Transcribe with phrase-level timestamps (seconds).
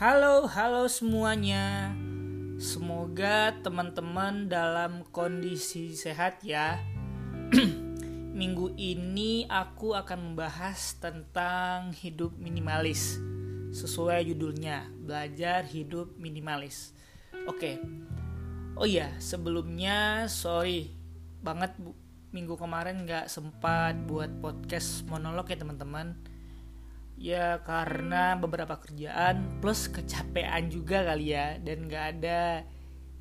[0.00, 1.92] Halo, halo semuanya.
[2.56, 6.80] Semoga teman-teman dalam kondisi sehat ya.
[8.40, 13.20] Minggu ini aku akan membahas tentang hidup minimalis.
[13.76, 16.96] Sesuai judulnya, belajar hidup minimalis.
[17.44, 17.76] Oke.
[18.80, 20.96] Oh iya, sebelumnya sorry
[21.44, 21.92] banget bu,
[22.32, 26.39] minggu kemarin nggak sempat buat podcast monolog ya teman-teman
[27.20, 32.64] ya karena beberapa kerjaan plus kecapean juga kali ya dan nggak ada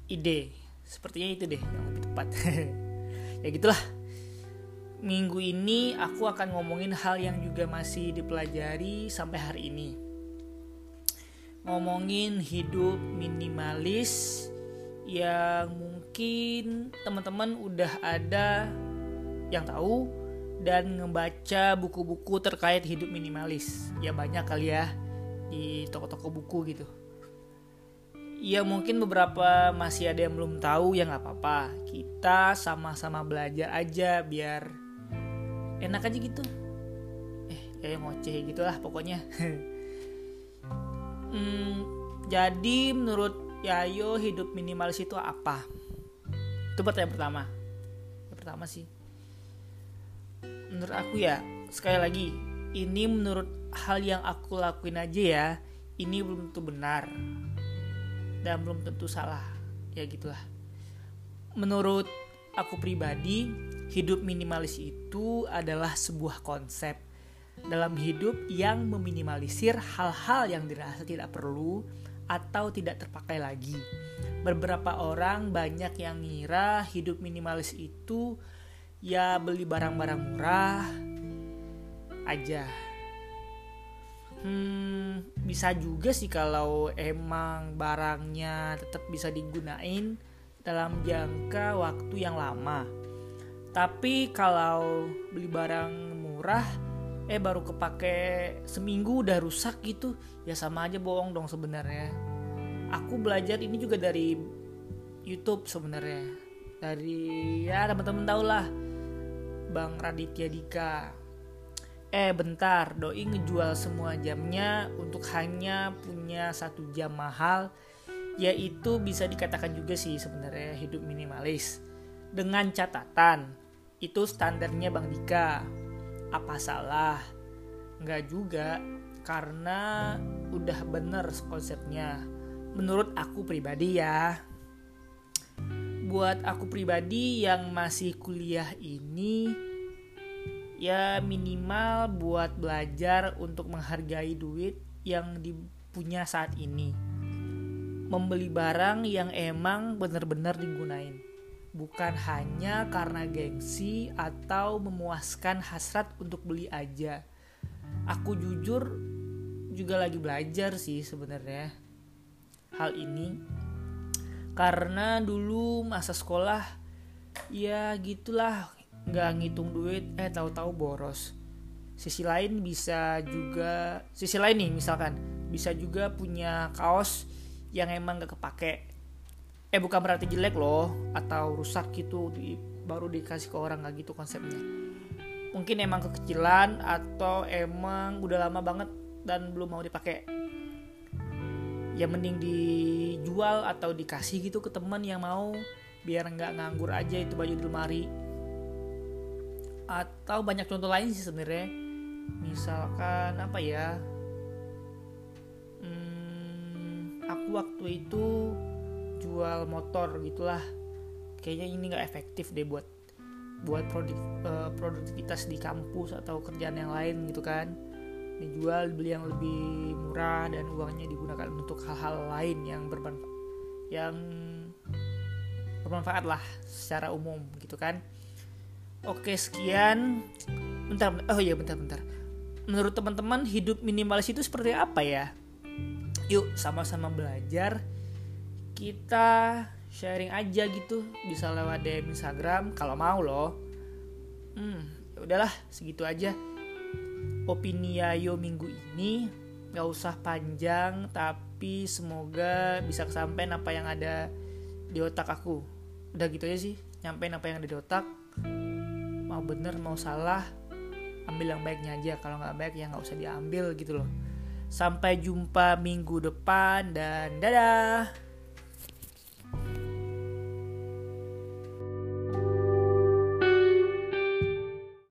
[0.08, 0.56] ide.
[0.88, 2.28] Sepertinya itu deh yang lebih tepat.
[3.40, 3.80] Ya gitulah.
[5.00, 9.96] Minggu ini aku akan ngomongin hal yang juga masih dipelajari sampai hari ini.
[11.64, 14.44] Ngomongin hidup minimalis
[15.08, 18.68] yang mungkin teman-teman udah ada
[19.48, 20.12] yang tahu
[20.60, 23.92] dan ngebaca buku-buku terkait hidup minimalis.
[24.04, 24.92] Ya banyak kali ya
[25.48, 26.86] di toko-toko buku gitu.
[28.40, 31.60] Ya mungkin beberapa masih ada yang belum tahu ya nggak apa-apa.
[31.88, 34.68] Kita sama-sama belajar aja biar
[35.80, 36.44] enak aja gitu.
[37.52, 39.20] Eh kayak ngoceh gitulah pokoknya.
[41.36, 41.76] hmm,
[42.28, 45.68] jadi menurut Yayo hidup minimalis itu apa?
[46.72, 47.44] Itu pertanyaan pertama.
[48.32, 48.99] Pertama sih
[50.46, 52.28] menurut aku ya sekali lagi
[52.74, 55.48] ini menurut hal yang aku lakuin aja ya
[56.00, 57.10] ini belum tentu benar
[58.42, 59.44] dan belum tentu salah
[59.94, 60.40] ya gitulah
[61.58, 62.08] menurut
[62.56, 63.50] aku pribadi
[63.90, 67.10] hidup minimalis itu adalah sebuah konsep
[67.68, 71.84] dalam hidup yang meminimalisir hal-hal yang dirasa tidak perlu
[72.30, 73.76] atau tidak terpakai lagi.
[74.46, 78.40] Beberapa orang banyak yang ngira hidup minimalis itu
[79.00, 80.84] ya beli barang-barang murah
[82.28, 82.68] aja.
[84.40, 90.16] Hmm bisa juga sih kalau emang barangnya tetap bisa digunain
[90.64, 92.84] dalam jangka waktu yang lama.
[93.72, 96.68] Tapi kalau beli barang murah
[97.30, 98.18] eh baru kepake
[98.66, 100.18] seminggu udah rusak gitu
[100.50, 102.12] ya sama aja bohong dong sebenarnya.
[102.90, 104.36] Aku belajar ini juga dari
[105.24, 106.26] YouTube sebenarnya.
[106.80, 107.20] Dari
[107.68, 108.89] ya teman-teman tau lah
[109.70, 111.14] Bang Raditya Dika.
[112.10, 117.70] Eh bentar, doi ngejual semua jamnya untuk hanya punya satu jam mahal,
[118.42, 121.86] yaitu bisa dikatakan juga sih sebenarnya hidup minimalis.
[122.34, 123.54] Dengan catatan,
[124.02, 125.62] itu standarnya Bang Dika.
[126.34, 127.22] Apa salah?
[128.02, 128.82] Nggak juga,
[129.22, 130.18] karena
[130.50, 132.26] udah bener konsepnya.
[132.74, 134.49] Menurut aku pribadi ya
[136.10, 139.54] buat aku pribadi yang masih kuliah ini
[140.82, 146.98] ya minimal buat belajar untuk menghargai duit yang dipunya saat ini.
[148.10, 151.14] Membeli barang yang emang benar-benar digunain.
[151.78, 157.22] Bukan hanya karena gengsi atau memuaskan hasrat untuk beli aja.
[158.10, 158.98] Aku jujur
[159.78, 161.70] juga lagi belajar sih sebenarnya
[162.74, 163.59] hal ini
[164.60, 166.60] karena dulu masa sekolah
[167.48, 168.68] ya gitulah
[169.08, 171.32] nggak ngitung duit eh tahu-tahu boros.
[171.96, 175.16] Sisi lain bisa juga sisi lain nih misalkan
[175.48, 177.24] bisa juga punya kaos
[177.72, 178.84] yang emang gak kepake.
[179.72, 184.12] Eh bukan berarti jelek loh atau rusak gitu di, baru dikasih ke orang nggak gitu
[184.12, 184.60] konsepnya.
[185.56, 188.90] Mungkin emang kekecilan atau emang udah lama banget
[189.24, 190.39] dan belum mau dipakai
[192.00, 195.52] ya mending dijual atau dikasih gitu ke teman yang mau
[196.08, 198.04] biar nggak nganggur aja itu baju di lemari.
[199.84, 201.68] Atau banyak contoh lain sih sebenarnya.
[202.40, 204.00] Misalkan apa ya?
[205.84, 208.56] Hmm, aku waktu itu
[209.20, 210.64] jual motor gitulah.
[211.44, 212.88] Kayaknya ini nggak efektif deh buat
[213.68, 214.16] buat produk,
[214.48, 217.76] uh, produktivitas di kampus atau kerjaan yang lain gitu kan
[218.40, 223.38] dijual beli yang lebih murah dan uangnya digunakan untuk hal-hal lain yang bermanfaat
[223.90, 224.16] yang
[225.84, 228.00] bermanfaat lah secara umum gitu kan?
[229.04, 230.24] Oke sekian.
[230.90, 232.00] Bentar oh iya bentar bentar.
[232.70, 235.26] Menurut teman-teman hidup minimalis itu seperti apa ya?
[236.30, 237.82] Yuk sama-sama belajar.
[238.78, 241.04] Kita sharing aja gitu.
[241.26, 243.58] Bisa lewat DM Instagram kalau mau loh.
[244.54, 246.32] Hmm ya udahlah segitu aja
[247.50, 249.26] opini Yayo minggu ini
[249.74, 254.30] gak usah panjang tapi semoga bisa kesampaian apa yang ada
[254.90, 255.62] di otak aku.
[256.14, 258.06] Udah gitu aja sih nyampein apa yang ada di otak.
[259.30, 260.46] Mau bener mau salah
[261.30, 262.14] ambil yang baiknya aja.
[262.22, 264.08] Kalau nggak baik ya nggak usah diambil gitu loh.
[264.70, 268.29] Sampai jumpa minggu depan dan dadah.